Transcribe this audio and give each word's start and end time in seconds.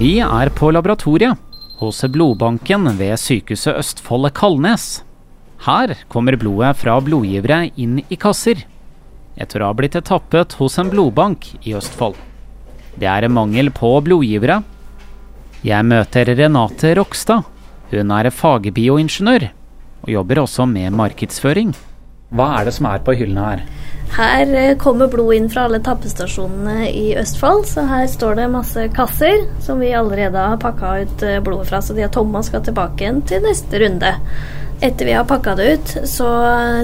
Vi 0.00 0.14
er 0.24 0.48
på 0.56 0.70
laboratoriet 0.72 1.36
hos 1.76 1.98
blodbanken 2.08 2.86
ved 2.96 3.18
Sykehuset 3.20 3.76
Østfold 3.82 4.30
Kalnes. 4.32 5.02
Her 5.66 5.92
kommer 6.08 6.38
blodet 6.40 6.78
fra 6.80 6.94
blodgivere 7.04 7.66
inn 7.76 7.98
i 8.08 8.16
kasser, 8.16 8.62
etter 9.36 9.60
å 9.60 9.68
ha 9.68 9.76
blitt 9.76 9.98
tappet 10.08 10.56
hos 10.56 10.78
en 10.80 10.88
blodbank 10.88 11.50
i 11.68 11.76
Østfold. 11.76 12.16
Det 12.96 13.10
er 13.12 13.28
mangel 13.28 13.68
på 13.76 13.92
blodgivere. 14.06 14.62
Jeg 15.68 15.88
møter 15.92 16.32
Renate 16.32 16.94
Rokstad. 16.96 17.44
Hun 17.92 18.16
er 18.16 18.32
fagbioingeniør, 18.32 19.50
og 20.00 20.14
jobber 20.16 20.46
også 20.46 20.64
med 20.64 20.96
markedsføring. 20.96 21.76
Hva 22.30 22.46
er 22.60 22.68
det 22.68 22.76
som 22.76 22.86
er 22.90 23.02
på 23.02 23.14
hyllene 23.18 23.46
her? 23.48 23.62
Her 24.10 24.54
eh, 24.58 24.76
kommer 24.78 25.10
blod 25.10 25.34
inn 25.36 25.48
fra 25.50 25.66
alle 25.66 25.80
tappestasjonene 25.86 26.88
i 26.90 27.12
Østfold, 27.18 27.66
så 27.70 27.86
her 27.86 28.08
står 28.10 28.40
det 28.40 28.48
masse 28.50 28.86
kasser 28.94 29.44
som 29.62 29.82
vi 29.82 29.92
allerede 29.94 30.46
har 30.52 30.58
pakka 30.62 30.94
ut 31.04 31.22
eh, 31.26 31.38
blodet 31.44 31.70
fra, 31.70 31.82
så 31.82 31.94
de 31.94 32.04
er 32.06 32.10
tomme 32.14 32.40
og 32.40 32.48
skal 32.48 32.64
tilbake 32.66 33.04
igjen 33.04 33.22
til 33.26 33.44
neste 33.46 33.82
runde. 33.82 34.12
Etter 34.80 35.06
vi 35.06 35.14
har 35.14 35.28
pakka 35.28 35.54
det 35.58 35.68
ut, 35.70 35.94
så 36.08 36.28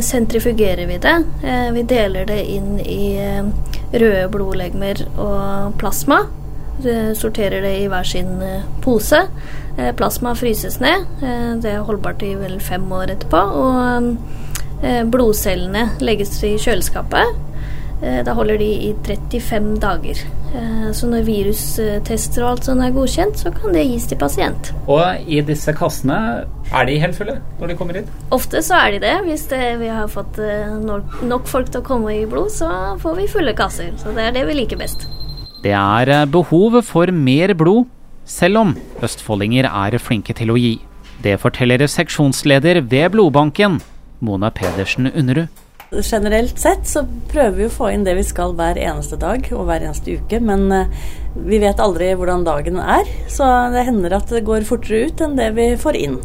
sentrifugerer 0.05 0.86
vi 0.86 0.98
det. 1.02 1.16
Eh, 1.42 1.69
vi 1.74 1.86
deler 1.88 2.27
det 2.28 2.41
inn 2.52 2.80
i 2.83 3.16
røde 3.94 4.27
blodlegemer 4.30 5.06
og 5.14 5.78
plasma. 5.80 6.24
Sorterer 7.16 7.62
det 7.64 7.72
i 7.80 7.86
hver 7.88 8.05
sin 8.05 8.34
pose. 8.84 9.22
Plasma 9.97 10.34
fryses 10.36 10.77
ned. 10.83 11.06
Det 11.64 11.70
er 11.72 11.86
holdbart 11.88 12.20
i 12.20 12.34
vel 12.36 12.58
fem 12.60 12.84
år 12.92 13.14
etterpå. 13.14 13.41
og 13.62 14.10
blodcellene 14.82 15.86
legges 16.04 16.34
i 16.44 16.56
kjøleskapet. 16.60 17.46
Eh, 18.02 18.20
da 18.24 18.34
holder 18.36 18.58
de 18.60 18.66
i 18.88 18.90
35 19.06 19.78
dager. 19.80 20.18
Eh, 20.54 20.88
så 20.92 21.08
når 21.08 21.24
virustester 21.24 22.44
og 22.44 22.50
alt 22.50 22.68
sånt 22.68 22.84
er 22.84 22.92
godkjent, 22.92 23.41
så 23.41 23.52
kan 23.55 23.72
det 23.72 23.86
gis 23.88 24.08
til 24.10 24.20
pasient. 24.20 24.72
Og 24.84 25.24
i 25.24 25.41
disse 25.46 25.72
kassene, 25.77 26.18
er 26.66 26.88
de 26.88 26.98
helt 27.00 27.16
fulle 27.16 27.38
når 27.60 27.72
de 27.72 27.78
kommer 27.78 28.00
inn? 28.00 28.10
Ofte 28.36 28.60
så 28.64 28.83
er 28.83 28.96
de 28.96 29.02
det. 29.06 29.14
Hvis 29.24 29.46
det, 29.52 29.62
vi 29.80 29.88
har 29.88 30.12
fått 30.12 30.41
nok 31.24 31.48
folk 31.48 31.72
til 31.72 31.80
å 31.80 31.86
komme 31.86 32.12
i 32.18 32.27
blod, 32.28 32.52
så 32.52 32.68
får 33.00 33.20
vi 33.22 33.30
fulle 33.33 33.56
kasser. 33.56 33.94
Så 34.02 34.12
det 34.16 34.28
er 34.28 34.36
det 34.36 34.44
vi 34.50 34.61
liker 34.61 34.80
best. 34.80 35.08
Det 35.64 35.72
er 35.72 36.28
behov 36.28 36.83
for 36.84 37.11
mer 37.11 37.55
blod, 37.56 37.88
selv 38.28 38.61
om 38.61 38.77
østfoldinger 39.06 39.70
er 39.70 39.96
flinke 40.02 40.36
til 40.36 40.52
å 40.52 40.61
gi. 40.61 40.77
Det 41.24 41.38
forteller 41.40 41.86
seksjonsleder 41.88 42.83
ved 42.84 43.14
blodbanken, 43.14 43.80
Mona 44.20 44.50
Pedersen 44.50 45.11
Underud. 45.12 45.48
Generelt 45.91 46.59
sett 46.59 46.89
så 46.91 47.05
prøver 47.31 47.55
vi 47.61 47.67
å 47.69 47.72
få 47.72 47.92
inn 47.95 48.03
det 48.05 48.17
vi 48.19 48.25
skal 48.27 48.56
hver 48.58 48.78
eneste 48.81 49.19
dag 49.23 49.45
og 49.55 49.69
hver 49.69 49.84
eneste 49.86 50.17
uke, 50.19 50.41
men 50.42 50.64
eh, 50.75 50.89
vi 51.47 51.61
vet 51.62 51.78
aldri 51.83 52.08
hvordan 52.19 52.42
dagen 52.47 52.81
er, 52.83 53.06
så 53.31 53.47
det 53.70 53.84
hender 53.86 54.17
at 54.19 54.33
det 54.34 54.42
går 54.48 54.67
fortere 54.67 55.06
ut 55.06 55.23
enn 55.23 55.39
det 55.39 55.53
vi 55.55 55.69
får 55.78 56.00
inn. 56.00 56.19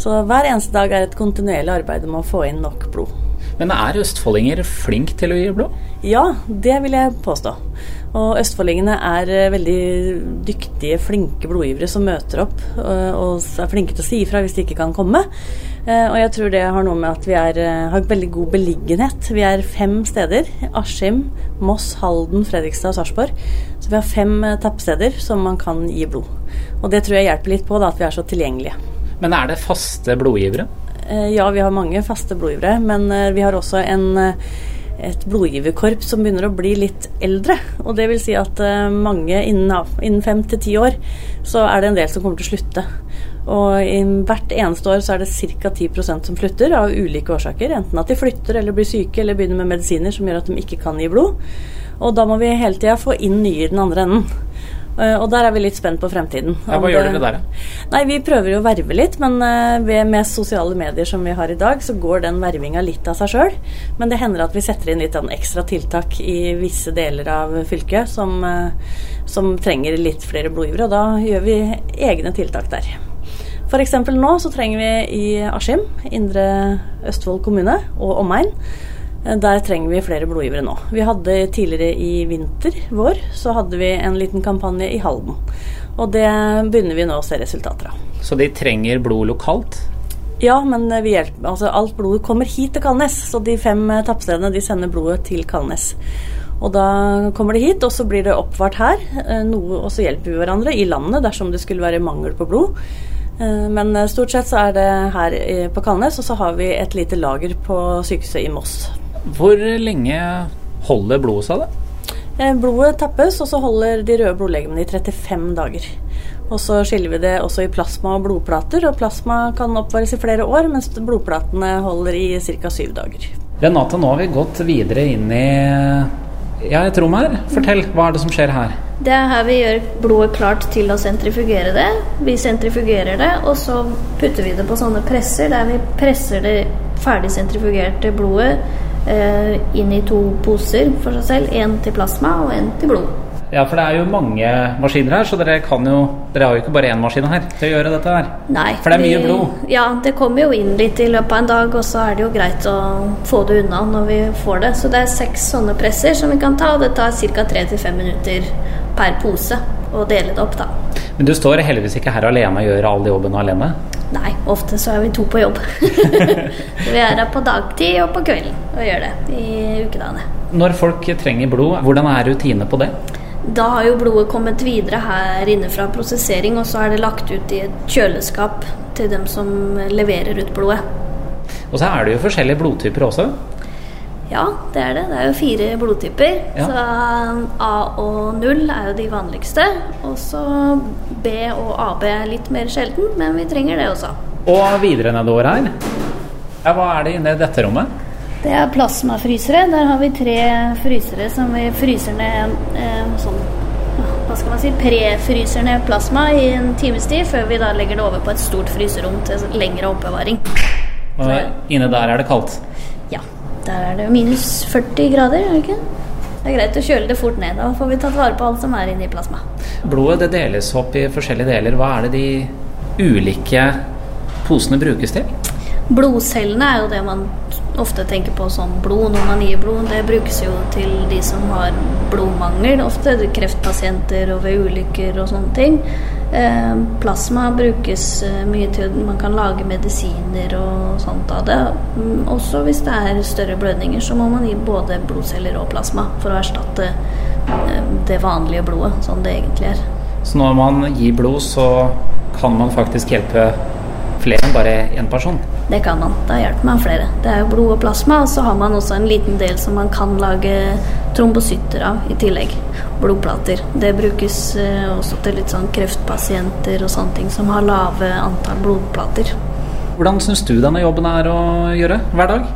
Så 0.00 0.22
hver 0.24 0.48
eneste 0.48 0.72
dag 0.72 0.94
er 0.96 1.04
et 1.04 1.18
kontinuerlig 1.18 1.74
arbeid 1.82 2.08
med 2.08 2.22
å 2.22 2.30
få 2.30 2.46
inn 2.48 2.62
nok 2.64 2.88
blod. 2.94 3.12
Men 3.60 3.74
er 3.74 4.00
østfoldinger 4.00 4.62
flink 4.64 5.12
til 5.20 5.34
å 5.34 5.38
gi 5.38 5.50
blod? 5.54 5.76
Ja, 6.06 6.24
det 6.48 6.78
vil 6.86 6.96
jeg 6.96 7.18
påstå. 7.26 7.52
Og 8.12 8.36
østfoldingene 8.36 8.94
er 9.08 9.30
eh, 9.32 9.50
veldig 9.52 9.82
dyktige, 10.44 10.98
flinke 11.00 11.48
blodgivere 11.48 11.88
som 11.88 12.04
møter 12.04 12.42
opp 12.44 12.58
eh, 12.76 13.12
og 13.16 13.40
er 13.40 13.70
flinke 13.72 13.94
til 13.96 14.04
å 14.04 14.08
si 14.08 14.18
ifra 14.20 14.42
hvis 14.44 14.56
de 14.56 14.66
ikke 14.66 14.76
kan 14.82 14.92
komme. 14.96 15.22
Eh, 15.86 16.10
og 16.10 16.18
jeg 16.20 16.32
tror 16.36 16.52
det 16.52 16.60
har 16.60 16.84
noe 16.84 16.98
med 16.98 17.08
at 17.08 17.28
vi 17.28 17.36
er, 17.38 17.60
har 17.94 18.10
veldig 18.10 18.28
god 18.34 18.50
beliggenhet. 18.52 19.30
Vi 19.32 19.44
er 19.48 19.64
fem 19.64 20.02
steder. 20.08 20.50
Askim, 20.76 21.24
Moss, 21.64 21.94
Halden, 22.02 22.44
Fredrikstad 22.48 22.92
og 22.92 23.00
Sarpsborg. 23.00 23.46
Så 23.80 23.88
vi 23.88 23.96
har 23.96 24.04
fem 24.04 24.36
tappesteder 24.60 25.16
som 25.22 25.40
man 25.48 25.56
kan 25.60 25.86
gi 25.88 26.04
blod. 26.04 26.28
Og 26.82 26.92
det 26.92 27.06
tror 27.06 27.16
jeg 27.16 27.30
hjelper 27.30 27.54
litt 27.54 27.64
på 27.68 27.80
da, 27.80 27.88
at 27.88 28.02
vi 28.02 28.06
er 28.10 28.14
så 28.14 28.26
tilgjengelige. 28.28 28.76
Men 29.24 29.38
er 29.38 29.54
det 29.54 29.62
faste 29.62 30.18
blodgivere? 30.20 30.68
Ja, 31.32 31.48
vi 31.50 31.62
har 31.64 31.72
mange 31.74 32.04
faste 32.04 32.36
blodgivere. 32.38 32.76
Men 32.82 33.08
vi 33.34 33.42
har 33.42 33.56
også 33.56 33.80
en 33.80 34.04
et 35.02 35.26
blodgiverkorps 35.26 36.12
som 36.12 36.22
begynner 36.22 36.46
å 36.46 36.54
bli 36.54 36.74
litt 36.78 37.08
eldre. 37.24 37.58
Og 37.84 37.96
det 37.98 38.08
vil 38.10 38.20
si 38.22 38.36
at 38.38 38.60
uh, 38.62 38.88
mange 38.92 39.40
innen, 39.42 39.94
innen 40.00 40.24
fem 40.24 40.44
til 40.48 40.62
ti 40.62 40.76
år 40.80 40.98
så 41.46 41.66
er 41.66 41.82
det 41.82 41.90
en 41.90 41.98
del 41.98 42.10
som 42.12 42.24
kommer 42.24 42.38
til 42.40 42.48
å 42.48 42.52
slutte. 42.52 42.86
Og 43.42 44.22
hvert 44.28 44.52
eneste 44.54 44.90
år 44.92 45.00
så 45.02 45.16
er 45.16 45.24
det 45.24 45.32
ca. 45.58 45.72
10% 45.74 46.28
som 46.30 46.38
slutter 46.38 46.76
av 46.78 46.94
ulike 46.94 47.34
årsaker. 47.34 47.74
Enten 47.74 47.98
at 47.98 48.10
de 48.10 48.18
flytter 48.18 48.60
eller 48.60 48.76
blir 48.76 48.86
syke 48.86 49.24
eller 49.24 49.38
begynner 49.38 49.58
med 49.58 49.74
medisiner 49.74 50.14
som 50.14 50.28
gjør 50.28 50.42
at 50.42 50.50
de 50.50 50.62
ikke 50.62 50.78
kan 50.84 51.00
gi 51.02 51.10
blod. 51.10 51.42
Og 52.02 52.14
da 52.14 52.26
må 52.26 52.38
vi 52.38 52.54
hele 52.54 52.78
tida 52.78 52.94
få 52.98 53.16
inn 53.18 53.42
nye 53.42 53.66
i 53.66 53.70
den 53.70 53.82
andre 53.82 54.06
enden. 54.06 54.41
Eh, 54.98 55.14
og 55.16 55.30
der 55.32 55.46
er 55.48 55.54
vi 55.54 55.62
litt 55.64 55.78
spent 55.78 56.00
på 56.02 56.10
fremtiden. 56.12 56.56
Ja, 56.66 56.78
hva 56.80 56.90
gjør 56.92 57.08
dere 57.08 57.20
der, 57.22 57.38
Nei, 57.92 58.02
Vi 58.10 58.18
prøver 58.24 58.52
jo 58.52 58.58
å 58.60 58.64
verve 58.64 58.96
litt, 58.96 59.18
men 59.22 59.38
eh, 59.44 60.04
med 60.04 60.28
sosiale 60.28 60.76
medier 60.78 61.08
som 61.08 61.24
vi 61.24 61.36
har 61.36 61.52
i 61.52 61.58
dag, 61.58 61.80
så 61.84 61.96
går 62.00 62.26
den 62.26 62.40
vervinga 62.42 62.82
litt 62.84 63.08
av 63.08 63.16
seg 63.20 63.32
sjøl. 63.32 63.56
Men 64.00 64.12
det 64.12 64.20
hender 64.20 64.44
at 64.44 64.56
vi 64.56 64.64
setter 64.64 64.92
inn 64.92 65.00
litt 65.02 65.16
sånn 65.16 65.32
ekstra 65.32 65.64
tiltak 65.68 66.18
i 66.20 66.54
visse 66.60 66.92
deler 66.96 67.28
av 67.32 67.56
fylket 67.68 68.10
som, 68.12 68.36
eh, 68.44 68.98
som 69.26 69.54
trenger 69.56 69.96
litt 69.96 70.26
flere 70.28 70.52
blodgivere, 70.52 70.90
og 70.90 70.92
da 70.92 71.04
gjør 71.24 71.48
vi 71.48 71.58
egne 71.96 72.34
tiltak 72.36 72.68
der. 72.72 72.92
F.eks. 73.72 73.94
nå 74.12 74.30
så 74.42 74.50
trenger 74.52 74.82
vi 74.82 74.88
i 75.16 75.26
Askim, 75.48 75.86
Indre 76.12 76.44
Østfold 77.08 77.40
kommune 77.46 77.78
og 77.96 78.18
omegn, 78.20 78.50
der 79.22 79.60
trenger 79.62 79.90
vi 79.92 80.02
flere 80.02 80.26
blodgivere 80.26 80.64
nå. 80.66 80.74
Vi 80.90 81.04
hadde 81.06 81.36
tidligere 81.54 81.94
i 81.94 82.24
vinter, 82.26 82.74
vår, 82.90 83.20
så 83.38 83.54
hadde 83.54 83.78
vi 83.78 83.92
en 83.94 84.18
liten 84.18 84.42
kampanje 84.42 84.88
i 84.90 84.98
Halden. 84.98 85.36
Og 85.96 86.10
det 86.10 86.26
begynner 86.72 86.98
vi 86.98 87.06
nå 87.06 87.20
å 87.20 87.24
se 87.24 87.38
resultater 87.38 87.92
av. 87.92 88.00
Så 88.24 88.38
de 88.38 88.48
trenger 88.54 89.02
blod 89.02 89.30
lokalt? 89.30 89.78
Ja, 90.42 90.56
men 90.66 90.88
vi 91.04 91.14
hjelper, 91.14 91.44
altså 91.52 91.70
alt 91.70 91.94
blodet 91.94 92.24
kommer 92.26 92.48
hit 92.48 92.72
til 92.74 92.82
Kalnes. 92.82 93.14
Så 93.30 93.38
de 93.46 93.54
fem 93.60 93.84
eh, 93.94 94.02
tappstedene 94.06 94.50
de 94.50 94.62
sender 94.64 94.90
blodet 94.90 95.20
til 95.28 95.44
Kalnes. 95.46 95.92
Og 96.62 96.72
da 96.74 96.86
kommer 97.36 97.54
det 97.54 97.62
hit, 97.62 97.86
og 97.86 97.94
så 97.94 98.06
blir 98.10 98.26
det 98.26 98.34
oppvart 98.34 98.78
her. 98.80 99.04
Eh, 99.22 99.44
noe, 99.46 99.84
og 99.84 99.92
så 99.94 100.02
hjelper 100.08 100.32
vi 100.32 100.40
hverandre 100.40 100.74
i 100.74 100.88
landet 100.88 101.22
dersom 101.28 101.54
det 101.54 101.62
skulle 101.62 101.84
være 101.84 102.02
mangel 102.02 102.34
på 102.38 102.48
blod. 102.50 102.82
Men 103.42 103.96
stort 104.12 104.30
sett 104.30 104.46
så 104.46 104.68
er 104.68 104.74
det 104.76 104.88
her 105.16 105.34
på 105.74 105.82
Kalnes, 105.82 106.20
og 106.20 106.26
så 106.28 106.36
har 106.38 106.52
vi 106.60 106.68
et 106.76 106.94
lite 106.94 107.18
lager 107.18 107.56
på 107.64 107.78
sykehuset 108.06 108.44
i 108.44 108.52
Moss 108.52 108.76
hvor 109.36 109.56
lenge 109.56 110.18
holder 110.88 111.22
blodet 111.22 111.48
seg, 111.48 111.62
da? 111.62 111.82
Eh, 112.38 112.54
blodet 112.56 112.98
tappes, 112.98 113.40
og 113.44 113.48
så 113.50 113.60
holder 113.62 114.02
de 114.06 114.16
røde 114.22 114.36
blodlegemene 114.38 114.82
i 114.82 114.88
35 114.88 115.52
dager. 115.58 115.86
Og 116.52 116.60
så 116.60 116.82
skiller 116.84 117.12
vi 117.14 117.20
det 117.22 117.36
også 117.40 117.64
i 117.64 117.70
plasma 117.72 118.16
og 118.16 118.26
blodplater, 118.26 118.84
og 118.88 118.98
plasma 119.00 119.52
kan 119.56 119.76
oppvares 119.78 120.12
i 120.16 120.20
flere 120.20 120.44
år, 120.44 120.68
mens 120.72 120.90
blodplatene 120.96 121.78
holder 121.84 122.18
i 122.18 122.26
ca. 122.40 122.72
syv 122.72 122.92
dager. 122.98 123.30
Renate, 123.62 124.00
nå 124.00 124.10
har 124.10 124.20
vi 124.20 124.32
gått 124.34 124.60
videre 124.66 125.06
inn 125.12 125.30
i 125.32 125.46
ja, 126.68 126.82
et 126.82 126.98
rom 126.98 127.14
her. 127.14 127.38
Fortell, 127.52 127.84
hva 127.94 128.08
er 128.08 128.16
det 128.16 128.24
som 128.24 128.32
skjer 128.32 128.52
her? 128.52 128.74
Det 129.02 129.12
er 129.14 129.30
her 129.30 129.46
vi 129.46 129.54
gjør 129.58 129.80
blodet 130.02 130.36
klart 130.36 130.66
til 130.74 130.92
å 130.94 130.98
sentrifugere 131.00 131.72
det. 131.74 131.88
Vi 132.26 132.36
sentrifugerer 132.38 133.18
det, 133.18 133.32
og 133.46 133.56
så 133.58 133.80
putter 134.20 134.46
vi 134.46 134.54
det 134.58 134.66
på 134.68 134.78
sånne 134.78 135.02
presser 135.06 135.50
der 135.50 135.66
vi 135.70 135.80
presser 135.98 136.44
det 136.44 136.56
ferdig 137.02 137.32
sentrifugerte 137.34 138.12
blodet 138.14 138.58
inn 139.06 139.92
i 139.92 140.02
to 140.06 140.22
poser 140.44 140.92
for 141.02 141.18
seg 141.18 141.28
selv. 141.28 141.52
Én 141.58 141.76
til 141.82 141.94
plasma 141.96 142.36
og 142.44 142.54
én 142.54 142.70
til 142.80 142.94
blod. 142.94 143.10
Ja, 143.52 143.66
for 143.68 143.76
det 143.76 143.84
er 143.84 143.98
jo 143.98 144.04
mange 144.08 144.50
maskiner 144.80 145.18
her, 145.18 145.26
så 145.28 145.36
dere, 145.36 145.58
kan 145.60 145.84
jo, 145.84 145.98
dere 146.32 146.46
har 146.48 146.54
jo 146.56 146.62
ikke 146.62 146.72
bare 146.72 146.88
én 146.94 147.02
maskin 147.02 147.26
her 147.28 147.42
til 147.58 147.66
å 147.66 147.72
gjøre 147.74 147.90
dette 147.92 148.14
her. 148.14 148.30
Nei. 148.48 148.70
For 148.80 148.88
det 148.88 148.96
er 148.96 149.02
mye 149.02 149.18
blod? 149.26 149.66
Ja, 149.68 149.82
det 150.06 150.14
kommer 150.16 150.46
jo 150.46 150.54
inn 150.56 150.70
litt 150.78 151.02
i 151.04 151.10
løpet 151.12 151.34
av 151.36 151.42
en 151.42 151.50
dag, 151.50 151.76
og 151.76 151.84
så 151.84 152.06
er 152.06 152.16
det 152.16 152.24
jo 152.24 152.30
greit 152.32 152.64
å 152.70 152.78
få 153.28 153.42
det 153.50 153.58
unna 153.66 153.82
når 153.90 154.08
vi 154.08 154.18
får 154.40 154.64
det. 154.64 154.72
Så 154.80 154.88
det 154.94 155.02
er 155.04 155.12
seks 155.12 155.44
sånne 155.52 155.76
presser 155.76 156.16
som 156.16 156.32
vi 156.32 156.40
kan 156.40 156.56
ta, 156.56 156.72
og 156.78 156.86
det 156.86 156.94
tar 156.96 157.12
ca. 157.12 157.44
tre 157.52 157.66
til 157.68 157.82
fem 157.84 158.00
minutter 158.00 158.48
per 158.96 159.20
pose 159.20 159.60
å 159.92 160.06
dele 160.08 160.32
det 160.32 160.40
opp, 160.40 160.56
da. 160.56 160.70
Men 161.18 161.28
du 161.28 161.34
står 161.36 161.60
heldigvis 161.60 161.98
ikke 162.00 162.16
her 162.16 162.30
alene 162.32 162.64
og 162.64 162.70
gjør 162.70 162.88
all 162.88 163.04
jobben 163.12 163.36
alene? 163.36 163.74
Nei, 164.12 164.34
ofte 164.50 164.76
så 164.80 164.96
er 164.96 165.06
vi 165.06 165.10
to 165.16 165.24
på 165.30 165.40
jobb. 165.40 165.58
vi 166.92 166.98
er 167.00 167.16
her 167.16 167.28
på 167.32 167.40
dagtid 167.44 168.02
og 168.02 168.12
på 168.16 168.24
kvelden 168.28 168.56
og 168.72 168.84
gjør 168.84 169.06
det 169.06 169.12
i 169.38 169.52
ukedagene. 169.86 170.26
Når 170.52 170.74
folk 170.76 171.08
trenger 171.22 171.48
blod, 171.52 171.78
hvordan 171.84 172.08
er 172.12 172.28
rutinene 172.28 172.68
på 172.68 172.80
det? 172.82 172.90
Da 173.42 173.64
har 173.72 173.86
jo 173.88 173.94
blodet 173.98 174.28
kommet 174.30 174.60
videre 174.62 175.00
her 175.02 175.48
inne 175.50 175.70
fra 175.72 175.88
prosessering, 175.90 176.60
og 176.60 176.68
så 176.68 176.84
er 176.84 176.92
det 176.92 177.00
lagt 177.02 177.32
ut 177.32 177.54
i 177.54 177.64
et 177.64 177.88
kjøleskap 177.90 178.66
til 178.94 179.08
dem 179.10 179.24
som 179.30 179.48
leverer 179.90 180.38
ut 180.38 180.52
blodet. 180.54 180.84
Og 181.72 181.80
så 181.80 181.88
er 181.88 182.04
det 182.04 182.14
jo 182.14 182.22
forskjellige 182.26 182.60
blodtyper 182.60 183.08
også? 183.08 183.26
Ja, 184.32 184.46
det 184.72 184.80
er 184.80 184.94
det. 184.96 185.02
Det 185.10 185.16
er 185.20 185.26
jo 185.28 185.32
fire 185.36 185.66
blodtyper. 185.76 186.36
Ja. 186.56 186.66
Så 186.68 186.84
A 187.60 187.72
og 188.00 188.38
0 188.40 188.62
er 188.72 188.90
jo 188.90 188.94
de 188.96 189.08
vanligste. 189.12 189.66
Og 190.08 190.14
så 190.20 190.42
B 191.22 191.34
og 191.52 191.72
AB 191.76 192.06
er 192.08 192.30
litt 192.30 192.48
mer 192.54 192.70
sjelden, 192.72 193.12
men 193.20 193.36
vi 193.36 193.44
trenger 193.50 193.82
det 193.82 193.90
også. 193.92 194.14
Og 194.48 194.78
videre 194.82 195.12
nedover 195.14 195.46
her, 195.46 195.68
ja, 196.62 196.72
hva 196.74 196.88
er 196.96 197.04
det 197.06 197.12
inne 197.18 197.34
i 197.34 197.38
dette 197.38 197.64
rommet? 197.66 197.98
Det 198.42 198.50
er 198.54 198.70
plasmafrysere. 198.74 199.66
Der 199.70 199.90
har 199.90 199.98
vi 200.00 200.08
tre 200.16 200.38
frysere 200.82 201.28
som 201.30 201.52
vi 201.54 201.68
fryser 201.78 202.16
ned 202.18 202.56
eh, 202.78 203.12
sånn 203.22 203.42
hva 204.32 204.38
skal 204.38 204.52
man 204.54 204.60
si, 204.62 204.70
prefryser 204.80 205.64
ned 205.66 205.82
plasma 205.84 206.22
i 206.32 206.46
en 206.54 206.70
times 206.80 207.04
tid, 207.10 207.26
før 207.28 207.44
vi 207.50 207.58
da 207.60 207.72
legger 207.76 207.98
det 207.98 208.04
over 208.06 208.22
på 208.24 208.32
et 208.32 208.40
stort 208.40 208.70
fryserom 208.72 209.18
til 209.28 209.42
lengre 209.60 209.90
oppbevaring. 209.90 210.38
Og 211.20 211.72
inne 211.74 211.90
der 211.92 212.14
er 212.14 212.22
det 212.22 212.26
kaldt? 212.30 212.54
Ja. 213.12 213.20
Der 213.66 213.84
er 213.92 213.98
det 214.00 214.08
minus 214.10 214.64
40 214.72 215.10
grader, 215.12 215.38
er 215.38 215.52
det 215.54 215.62
ikke? 215.62 215.78
Det 216.42 216.50
er 216.50 216.56
greit 216.56 216.76
å 216.78 216.82
kjøle 216.82 217.06
det 217.06 217.16
fort 217.20 217.38
ned. 217.38 217.58
Da 217.60 217.68
får 217.78 217.90
vi 217.92 218.00
tatt 218.02 218.16
vare 218.18 218.34
på 218.38 218.48
alt 218.48 218.62
som 218.64 218.74
er 218.74 218.90
inni 218.90 219.06
plasma. 219.10 219.44
Blodet 219.86 220.24
det 220.24 220.32
deles 220.34 220.72
opp 220.78 220.96
i 220.98 221.06
forskjellige 221.12 221.52
deler. 221.52 221.76
Hva 221.78 221.92
er 221.98 222.08
det 222.08 222.12
de 222.16 223.06
ulike 223.12 223.68
posene 224.48 224.80
brukes 224.82 225.14
til? 225.14 225.28
Blodcellene 225.92 226.66
er 226.66 226.82
jo 226.82 226.90
det 226.90 227.02
man 227.06 227.22
ofte 227.82 228.04
tenker 228.08 228.34
på 228.36 228.48
som 228.52 228.74
blod 228.82 229.14
når 229.14 229.28
man 229.28 229.44
gir 229.46 229.60
blod. 229.62 229.86
Det 229.90 230.02
brukes 230.08 230.42
jo 230.42 230.56
til 230.74 230.90
de 231.10 231.20
som 231.24 231.46
har 231.54 231.78
blodmangel, 232.10 232.82
ofte 232.84 233.14
kreftpasienter 233.34 234.34
og 234.34 234.42
ved 234.46 234.66
ulykker 234.66 235.22
og 235.22 235.30
sånne 235.30 235.54
ting. 235.56 235.78
Eh, 236.32 236.76
plasma 237.00 237.50
brukes 237.50 238.22
eh, 238.22 238.44
mye 238.48 238.70
til 238.72 238.94
man 239.04 239.18
kan 239.20 239.34
lage 239.36 239.66
medisiner 239.68 240.54
og 240.56 241.00
sånt 241.00 241.28
av 241.30 241.44
det. 241.44 241.58
Mm, 241.96 242.22
også 242.32 242.62
hvis 242.64 242.80
det 242.86 242.94
er 242.94 243.20
større 243.22 243.56
blødninger, 243.60 244.00
så 244.00 244.16
må 244.16 244.30
man 244.32 244.46
gi 244.48 244.54
både 244.56 244.96
blodceller 245.08 245.58
og 245.60 245.68
plasma 245.74 246.06
for 246.22 246.32
å 246.32 246.38
erstatte 246.40 246.88
eh, 246.88 247.82
det 248.08 248.22
vanlige 248.24 248.64
blodet, 248.70 248.94
sånn 249.04 249.20
det 249.26 249.36
egentlig 249.42 249.74
er. 249.74 249.84
Så 250.24 250.40
når 250.40 250.56
man 250.56 250.80
gir 250.96 251.12
blod, 251.20 251.42
så 251.44 251.68
kan 252.40 252.56
man 252.56 252.72
faktisk 252.72 253.12
hjelpe 253.12 253.50
flere 254.24 254.46
enn 254.46 254.56
bare 254.56 254.74
én 254.96 255.12
person? 255.12 255.36
Det 255.68 255.82
kan 255.84 256.00
man. 256.00 256.14
Da 256.28 256.40
hjelper 256.40 256.64
man 256.64 256.80
flere. 256.80 257.10
Det 257.20 257.28
er 257.28 257.42
jo 257.42 257.50
blod 257.52 257.76
og 257.76 257.80
plasma, 257.84 258.22
og 258.24 258.32
så 258.32 258.48
har 258.48 258.56
man 258.56 258.72
også 258.78 258.96
en 258.96 259.08
liten 259.10 259.36
del 259.36 259.58
som 259.60 259.76
man 259.76 259.92
kan 259.92 260.16
lage 260.22 260.56
trombosytter 261.16 261.84
av 261.86 262.12
i 262.12 262.16
tillegg. 262.20 262.54
Blodplater. 263.00 263.62
Det 263.74 263.92
brukes 263.98 264.36
eh, 264.56 264.86
også 264.92 265.18
til 265.24 265.40
litt 265.40 265.52
sånn 265.52 265.68
kreftpasienter 265.74 266.84
og 266.84 266.92
sånne 266.92 267.16
ting 267.18 267.32
som 267.32 267.50
har 267.52 267.64
lave 267.66 268.12
antall 268.14 268.60
blodplater. 268.62 269.32
Hvordan 269.96 270.22
syns 270.24 270.44
du 270.48 270.54
denne 270.62 270.80
jobben 270.82 271.08
er 271.08 271.28
å 271.28 271.40
gjøre 271.76 271.98
hver 272.14 272.30
dag? 272.30 272.46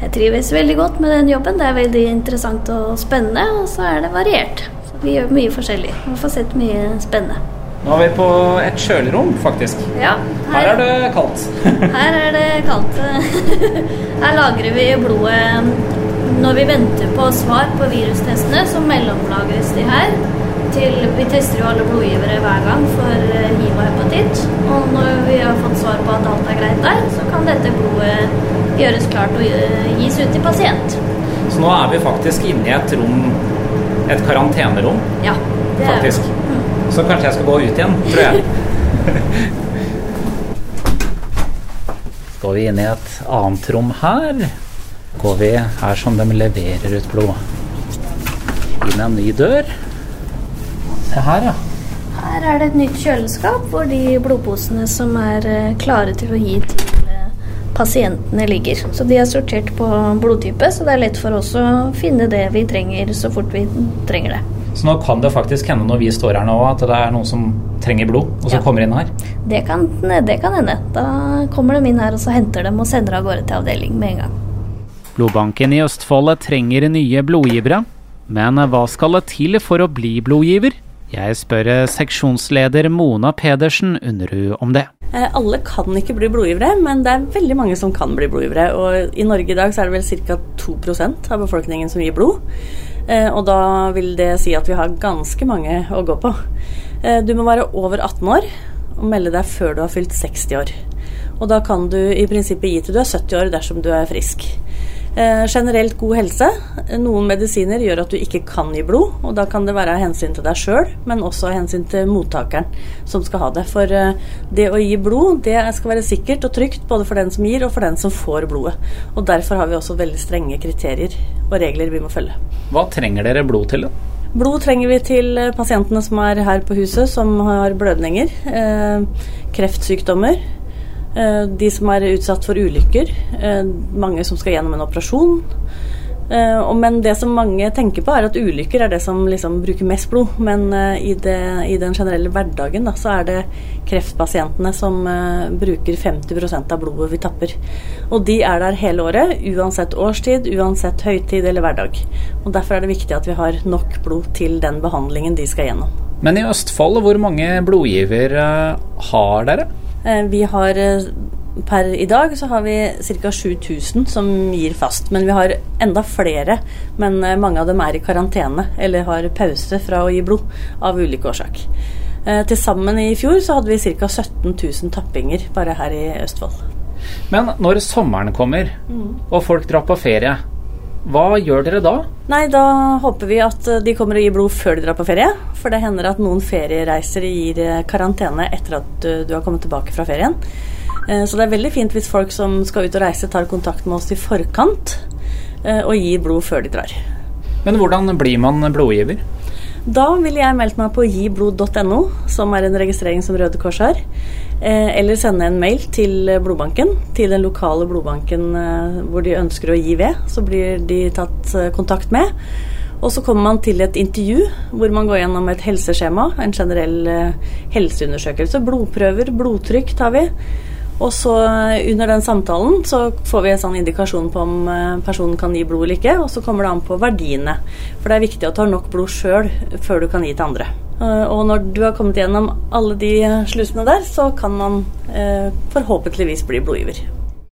Jeg 0.00 0.12
trives 0.12 0.52
veldig 0.52 0.76
godt 0.76 0.96
med 1.00 1.12
den 1.12 1.28
jobben. 1.32 1.58
Det 1.60 1.66
er 1.68 1.76
veldig 1.76 2.06
interessant 2.10 2.70
og 2.72 2.96
spennende, 3.00 3.44
og 3.60 3.68
så 3.72 3.86
er 3.90 4.00
det 4.04 4.14
variert. 4.14 4.64
Så 4.88 5.02
vi 5.02 5.16
gjør 5.16 5.36
mye 5.36 5.52
forskjellig 5.52 5.92
og 6.06 6.18
får 6.22 6.34
sett 6.38 6.56
mye 6.58 6.88
spennende. 7.04 7.40
Nå 7.86 7.94
er 7.94 8.00
vi 8.02 8.08
på 8.16 8.26
et 8.64 8.80
kjølerom, 8.82 9.28
faktisk. 9.44 9.82
Ja, 10.00 10.16
her, 10.50 10.72
her 10.72 10.80
er 10.82 11.04
det 11.04 11.10
kaldt. 11.14 11.44
her 11.94 12.16
er 12.18 12.32
det 12.34 12.46
kaldt. 12.66 12.98
her 14.24 14.34
lagrer 14.40 14.74
vi 14.74 14.88
blodet 15.04 15.95
når 16.42 16.58
vi 16.58 16.64
venter 16.68 17.12
på 17.16 17.28
svar 17.32 17.70
på 17.78 17.88
virustestene, 17.90 18.64
så 18.68 18.80
mellomlagres 18.84 19.72
de 19.76 19.84
her. 19.86 20.12
Til, 20.74 20.96
vi 21.16 21.24
tester 21.30 21.60
jo 21.62 21.68
alle 21.70 21.84
blodgivere 21.86 22.40
hver 22.42 22.64
gang 22.66 22.84
for 22.98 23.14
eh, 23.38 23.52
hiv 23.54 23.72
og 23.78 23.84
hepatitt. 23.86 24.42
Og 24.74 24.88
når 24.92 25.22
vi 25.28 25.36
har 25.40 25.60
fått 25.62 25.78
svar 25.80 26.02
på 26.04 26.10
at 26.16 26.26
alt 26.32 26.50
er 26.52 26.58
greit 26.60 26.80
der, 26.84 27.00
så 27.16 27.22
kan 27.30 27.46
dette 27.48 27.72
blodet 27.78 28.18
gjøres 28.80 29.06
klart 29.12 29.32
og 29.38 29.44
gis 30.00 30.18
ut 30.20 30.30
til 30.34 30.42
pasient. 30.44 30.98
Så 31.48 31.62
nå 31.62 31.70
er 31.72 31.86
vi 31.94 31.98
faktisk 32.04 32.44
inne 32.50 32.66
i 32.68 32.74
et 32.76 32.90
rom, 32.98 33.20
et 34.12 34.20
karantenerom? 34.26 34.98
Ja, 35.24 35.34
det 35.78 35.86
faktisk. 35.88 36.22
er 36.26 36.32
mm. 36.50 36.60
Så 36.92 37.00
kanskje 37.06 37.26
jeg 37.30 37.34
skal 37.38 37.48
gå 37.48 37.56
ut 37.62 37.76
igjen, 37.78 37.94
tror 38.10 38.22
jeg. 38.26 38.34
Står 42.36 42.52
vi 42.58 42.62
inn 42.68 42.78
i 42.82 42.88
et 42.90 43.08
annet 43.24 43.64
rom 43.74 43.90
her, 44.02 44.34
går 45.22 45.38
vi 45.40 45.52
her 45.80 45.94
som 46.00 46.16
de 46.18 46.26
leverer 46.32 46.96
ut 46.98 47.08
blod. 47.12 47.34
Inn 48.86 49.00
en 49.00 49.16
ny 49.16 49.30
dør. 49.36 49.68
Se 51.10 51.22
her, 51.26 51.50
ja. 51.50 51.54
Her 52.16 52.44
er 52.44 52.60
det 52.60 52.70
et 52.70 52.78
nytt 52.80 52.98
kjøleskap 53.00 53.68
hvor 53.72 53.88
de 53.88 54.18
blodposene 54.22 54.86
som 54.90 55.14
er 55.20 55.46
eh, 55.48 55.76
klare 55.80 56.14
til 56.18 56.34
å 56.34 56.40
gi 56.40 56.58
til 56.68 57.06
eh, 57.12 57.30
pasientene 57.76 58.48
ligger. 58.50 58.82
Så 58.96 59.06
de 59.08 59.20
er 59.20 59.28
sortert 59.28 59.70
på 59.78 59.88
blodtype, 60.22 60.70
så 60.72 60.86
det 60.86 60.96
er 60.96 61.02
lett 61.06 61.20
for 61.20 61.36
oss 61.38 61.54
å 61.56 61.66
finne 61.96 62.28
det 62.32 62.46
vi 62.56 62.66
trenger 62.68 63.12
så 63.16 63.32
fort 63.32 63.52
vi 63.54 63.66
trenger 64.08 64.36
det. 64.36 64.42
Så 64.76 64.84
nå 64.88 64.98
kan 65.00 65.22
det 65.24 65.32
faktisk 65.32 65.70
hende 65.72 65.86
når 65.88 66.02
vi 66.02 66.10
står 66.12 66.36
her 66.36 66.48
nå 66.48 66.56
at 66.68 66.82
det 66.84 66.96
er 66.96 67.14
noen 67.14 67.28
som 67.28 67.46
trenger 67.84 68.08
blod, 68.10 68.28
og 68.42 68.50
så 68.50 68.58
ja. 68.58 68.64
kommer 68.64 68.84
inn 68.84 68.92
her? 68.92 69.08
Det 69.48 69.62
kan, 69.68 69.86
det 70.02 70.40
kan 70.42 70.56
hende. 70.58 70.76
Da 70.92 71.06
kommer 71.54 71.78
de 71.78 71.92
inn 71.92 72.02
her 72.02 72.16
og 72.16 72.20
så 72.20 72.34
henter 72.34 72.66
dem 72.66 72.82
og 72.82 72.88
sender 72.90 73.20
av 73.20 73.28
gårde 73.28 73.46
til 73.46 73.60
avdeling 73.62 73.96
med 73.96 74.16
en 74.16 74.26
gang. 74.26 74.42
Blodbanken 75.16 75.72
i 75.72 75.78
Østfold 75.80 76.34
trenger 76.44 76.84
nye 76.92 77.22
blodgivere. 77.24 77.84
Men 78.28 78.60
hva 78.68 78.82
skal 78.90 79.16
det 79.16 79.30
til 79.30 79.56
for 79.64 79.80
å 79.80 79.88
bli 79.88 80.18
blodgiver? 80.20 80.74
Jeg 81.08 81.38
spør 81.38 81.86
seksjonsleder 81.88 82.90
Mona 82.92 83.30
Pedersen 83.32 83.94
Underud 84.02 84.58
om 84.60 84.74
det. 84.76 84.82
Eh, 85.14 85.28
alle 85.38 85.62
kan 85.64 85.88
ikke 85.96 86.18
bli 86.18 86.28
blodgivere, 86.34 86.74
men 86.82 87.00
det 87.06 87.14
er 87.14 87.24
veldig 87.32 87.56
mange 87.56 87.78
som 87.80 87.94
kan 87.96 88.12
bli 88.18 88.28
blodgivere. 88.28 88.66
Og 88.76 89.16
i 89.16 89.24
Norge 89.24 89.54
i 89.54 89.56
dag 89.56 89.72
så 89.72 89.84
er 89.84 89.88
det 89.88 90.02
vel 90.02 90.26
ca. 90.28 90.36
2 90.60 90.76
av 91.30 91.46
befolkningen 91.46 91.88
som 91.88 92.02
gir 92.04 92.12
blod. 92.12 92.42
Eh, 93.08 93.30
og 93.30 93.46
da 93.48 93.92
vil 93.96 94.16
det 94.18 94.34
si 94.42 94.52
at 94.58 94.68
vi 94.68 94.76
har 94.76 94.98
ganske 95.00 95.48
mange 95.48 95.86
å 95.94 96.02
gå 96.04 96.18
på. 96.20 96.34
Eh, 97.02 97.22
du 97.24 97.32
må 97.38 97.46
være 97.48 97.70
over 97.72 98.02
18 98.02 98.34
år 98.36 98.50
og 98.98 99.08
melde 99.08 99.32
deg 99.32 99.48
før 99.48 99.76
du 99.76 99.84
har 99.86 99.96
fylt 99.96 100.12
60 100.12 100.60
år. 100.60 100.76
Og 101.40 101.48
da 101.48 101.62
kan 101.64 101.88
du 101.92 102.00
i 102.00 102.26
prinsippet 102.28 102.68
gi 102.68 102.84
til 102.84 102.96
du 102.96 103.00
er 103.00 103.08
70 103.08 103.40
år 103.40 103.52
dersom 103.54 103.80
du 103.84 103.92
er 103.94 104.08
frisk. 104.10 104.44
Eh, 105.16 105.46
generelt 105.48 105.98
god 105.98 106.16
helse. 106.16 106.46
Noen 107.00 107.24
medisiner 107.30 107.80
gjør 107.80 108.02
at 108.02 108.10
du 108.12 108.18
ikke 108.20 108.42
kan 108.44 108.74
gi 108.76 108.82
blod, 108.84 109.14
og 109.24 109.32
da 109.38 109.46
kan 109.48 109.64
det 109.64 109.72
være 109.72 109.94
av 109.96 110.02
hensyn 110.02 110.34
til 110.36 110.44
deg 110.44 110.58
sjøl, 110.60 110.90
men 111.08 111.22
også 111.24 111.48
av 111.48 111.54
hensyn 111.56 111.86
til 111.88 112.10
mottakeren 112.10 112.68
som 113.08 113.24
skal 113.24 113.46
ha 113.46 113.48
det. 113.56 113.64
For 113.70 113.88
eh, 113.88 114.18
det 114.52 114.66
å 114.68 114.80
gi 114.82 114.98
blod, 115.00 115.40
det 115.46 115.56
skal 115.78 115.94
være 115.94 116.04
sikkert 116.04 116.44
og 116.44 116.52
trygt 116.58 116.84
både 116.90 117.06
for 117.08 117.16
den 117.16 117.32
som 117.32 117.48
gir 117.48 117.64
og 117.64 117.72
for 117.72 117.86
den 117.86 117.96
som 117.96 118.12
får 118.12 118.44
blodet. 118.50 118.76
Og 119.14 119.24
derfor 119.30 119.62
har 119.62 119.72
vi 119.72 119.78
også 119.78 119.96
veldig 119.96 120.20
strenge 120.20 120.60
kriterier 120.60 121.16
og 121.46 121.56
regler 121.64 121.94
vi 121.96 122.02
må 122.04 122.12
følge. 122.12 122.36
Hva 122.76 122.84
trenger 122.92 123.24
dere 123.24 123.46
blod 123.48 123.70
til? 123.72 123.88
da? 123.88 124.12
Blod 124.36 124.66
trenger 124.66 124.92
vi 124.92 125.00
til 125.00 125.32
eh, 125.40 125.54
pasientene 125.56 126.04
som 126.04 126.20
er 126.20 126.44
her 126.44 126.60
på 126.68 126.76
huset, 126.76 127.08
som 127.08 127.38
har 127.46 127.72
blødninger, 127.80 128.36
eh, 128.52 129.32
kreftsykdommer, 129.56 130.36
de 131.58 131.70
som 131.72 131.90
er 131.94 132.10
utsatt 132.12 132.44
for 132.44 132.58
ulykker. 132.58 133.12
Eh, 133.40 133.62
mange 133.96 134.24
som 134.24 134.36
skal 134.36 134.56
gjennom 134.56 134.74
en 134.76 134.84
operasjon. 134.84 135.38
Eh, 136.30 136.72
men 136.74 136.98
det 137.00 137.14
som 137.16 137.30
mange 137.32 137.70
tenker 137.72 138.04
på, 138.04 138.12
er 138.12 138.26
at 138.26 138.36
ulykker 138.36 138.84
er 138.84 138.90
det 138.92 138.98
som 139.00 139.22
liksom 139.30 139.60
bruker 139.62 139.88
mest 139.88 140.10
blod. 140.12 140.34
Men 140.36 140.68
i, 140.74 141.14
det, 141.14 141.38
i 141.70 141.78
den 141.80 141.96
generelle 141.96 142.32
hverdagen 142.34 142.84
da, 142.84 142.92
så 142.98 143.14
er 143.14 143.28
det 143.30 143.38
kreftpasientene 143.88 144.74
som 144.76 144.98
bruker 145.56 145.96
50% 146.02 146.74
av 146.74 146.82
blodet 146.82 147.08
vi 147.14 147.22
tapper. 147.22 147.56
Og 148.10 148.26
de 148.28 148.42
er 148.44 148.60
der 148.60 148.76
hele 148.80 149.08
året, 149.08 149.38
uansett 149.54 149.96
årstid, 149.96 150.50
uansett 150.58 151.06
høytid 151.06 151.46
eller 151.46 151.64
hverdag. 151.64 152.02
Og 152.44 152.52
Derfor 152.52 152.76
er 152.76 152.84
det 152.84 152.92
viktig 152.92 153.16
at 153.16 153.30
vi 153.30 153.38
har 153.38 153.62
nok 153.64 154.02
blod 154.04 154.28
til 154.36 154.60
den 154.60 154.82
behandlingen 154.84 155.38
de 155.38 155.48
skal 155.48 155.70
gjennom. 155.70 155.96
Men 156.24 156.36
i 156.40 156.46
Østfold, 156.48 157.00
hvor 157.04 157.18
mange 157.20 157.48
blodgiver 157.64 158.38
har 159.12 159.48
dere? 159.48 159.68
Eh, 160.06 160.22
vi 160.22 160.42
har 160.42 160.78
eh, 160.78 161.02
Per 161.68 161.84
i 161.84 162.04
dag 162.06 162.38
så 162.38 162.46
har 162.46 162.60
vi 162.62 162.92
ca. 163.22 163.30
7000 163.32 164.06
som 164.06 164.26
gir 164.52 164.74
fast, 164.74 165.10
men 165.10 165.24
vi 165.24 165.32
har 165.32 165.54
enda 165.80 166.02
flere. 166.02 166.58
Men 166.98 167.24
eh, 167.24 167.36
mange 167.36 167.60
av 167.60 167.66
dem 167.66 167.80
er 167.80 167.96
i 167.96 168.02
karantene 168.04 168.66
eller 168.78 169.06
har 169.08 169.28
pause 169.34 169.78
fra 169.80 170.02
å 170.04 170.10
gi 170.12 170.20
blod 170.22 170.44
av 170.84 171.00
ulike 171.00 171.32
årsak. 171.32 171.62
Til 172.26 172.58
sammen 172.58 172.98
i 172.98 173.12
fjor 173.14 173.38
så 173.38 173.60
hadde 173.60 173.70
vi 173.70 173.94
ca. 173.94 174.08
17 174.08 174.50
000 174.50 174.90
tappinger 174.92 175.44
bare 175.54 175.76
her 175.78 175.94
i 175.94 176.04
Østfold. 176.24 176.58
Men 177.30 177.52
når 177.62 177.78
sommeren 177.84 178.32
kommer 178.34 178.72
mm. 178.88 179.30
og 179.30 179.44
folk 179.46 179.68
drar 179.70 179.86
på 179.86 179.94
ferie, 179.96 180.32
hva 181.06 181.36
gjør 181.38 181.62
dere 181.66 181.80
da? 181.84 181.96
Nei, 182.30 182.46
Da 182.50 182.62
håper 183.02 183.28
vi 183.30 183.36
at 183.44 183.68
de 183.84 183.94
kommer 183.94 184.18
og 184.18 184.24
gir 184.24 184.34
blod 184.34 184.54
før 184.54 184.78
de 184.78 184.86
drar 184.86 184.96
på 184.98 185.06
ferie. 185.06 185.28
For 185.54 185.70
det 185.70 185.82
hender 185.84 186.08
at 186.10 186.22
noen 186.22 186.42
feriereiser 186.42 187.26
gir 187.26 187.60
eh, 187.62 187.84
karantene 187.86 188.48
etter 188.50 188.80
at 188.80 189.06
du 189.06 189.30
har 189.30 189.44
kommet 189.44 189.62
tilbake 189.62 189.94
fra 189.94 190.06
ferien. 190.08 190.34
Eh, 191.06 191.22
så 191.24 191.38
det 191.38 191.46
er 191.46 191.54
veldig 191.54 191.72
fint 191.74 191.94
hvis 191.94 192.10
folk 192.10 192.34
som 192.34 192.58
skal 192.66 192.88
ut 192.88 192.98
og 192.98 193.04
reise, 193.04 193.30
tar 193.30 193.46
kontakt 193.50 193.86
med 193.86 194.00
oss 194.00 194.10
i 194.10 194.18
forkant 194.18 194.96
eh, 195.62 195.82
og 195.84 195.94
gir 195.94 196.22
blod 196.24 196.42
før 196.46 196.66
de 196.66 196.74
drar. 196.74 196.96
Men 197.66 197.78
hvordan 197.78 198.10
blir 198.18 198.38
man 198.42 198.66
blodgiver? 198.74 199.22
Da 199.86 200.08
ville 200.18 200.40
jeg 200.40 200.56
meldt 200.58 200.78
meg 200.80 200.90
på 200.96 201.04
giblod.no, 201.06 201.98
som 202.26 202.54
er 202.58 202.64
en 202.66 202.78
registrering 202.82 203.20
som 203.22 203.36
Røde 203.38 203.58
Kors 203.62 203.78
har. 203.78 204.00
Eh, 204.58 204.88
eller 204.98 205.18
sende 205.20 205.46
en 205.46 205.60
mail 205.62 205.84
til 205.94 206.26
blodbanken, 206.42 206.96
til 207.14 207.30
den 207.30 207.44
lokale 207.44 207.86
blodbanken 207.86 208.48
eh, 208.58 208.96
hvor 209.12 209.22
de 209.22 209.36
ønsker 209.38 209.70
å 209.70 209.78
gi 209.78 209.94
ved. 210.00 210.18
Så 210.32 210.42
blir 210.42 210.82
de 210.90 211.04
tatt 211.14 211.54
eh, 211.54 211.70
kontakt 211.76 212.10
med. 212.10 212.34
Og 212.98 213.12
så 213.14 213.22
kommer 213.22 213.46
man 213.46 213.62
til 213.62 213.84
et 213.84 213.94
intervju 214.00 214.48
hvor 214.74 214.90
man 214.90 215.06
går 215.06 215.20
gjennom 215.20 215.52
et 215.52 215.62
helseskjema, 215.62 216.32
en 216.42 216.56
generell 216.56 217.10
helseundersøkelse. 217.76 218.64
Blodprøver, 218.66 219.30
blodtrykk 219.38 219.94
tar 220.00 220.16
vi. 220.16 220.24
Og 220.96 221.12
så 221.12 221.34
eh, 221.44 221.92
under 221.92 222.08
den 222.08 222.24
samtalen 222.24 222.80
så 222.88 223.10
får 223.28 223.44
vi 223.44 223.52
en 223.52 223.60
sånn 223.60 223.76
indikasjon 223.82 224.30
på 224.32 224.40
om 224.40 224.56
eh, 224.72 224.94
personen 225.04 225.36
kan 225.40 225.54
gi 225.56 225.66
blod 225.68 225.84
eller 225.84 225.98
ikke, 225.98 226.16
og 226.22 226.30
så 226.32 226.42
kommer 226.44 226.64
det 226.64 226.72
an 226.72 226.82
på 226.86 226.96
verdiene. 227.02 227.58
For 228.00 228.08
det 228.08 228.16
er 228.16 228.26
viktig 228.26 228.48
å 228.48 228.54
ta 228.56 228.68
nok 228.68 228.88
blod 228.92 229.12
sjøl 229.12 229.50
før 229.84 230.04
du 230.04 230.08
kan 230.12 230.24
gi 230.24 230.32
til 230.32 230.46
andre. 230.48 230.70
Eh, 230.96 231.26
og 231.28 231.44
når 231.50 231.68
du 231.76 231.82
har 231.84 231.92
kommet 231.98 232.16
gjennom 232.16 232.48
alle 232.74 232.96
de 233.00 233.12
slusene 233.50 233.84
der, 233.88 234.08
så 234.08 234.30
kan 234.38 234.56
man 234.56 234.80
eh, 235.12 235.52
forhåpentligvis 235.76 236.46
bli 236.48 236.64
blodgiver. 236.64 237.04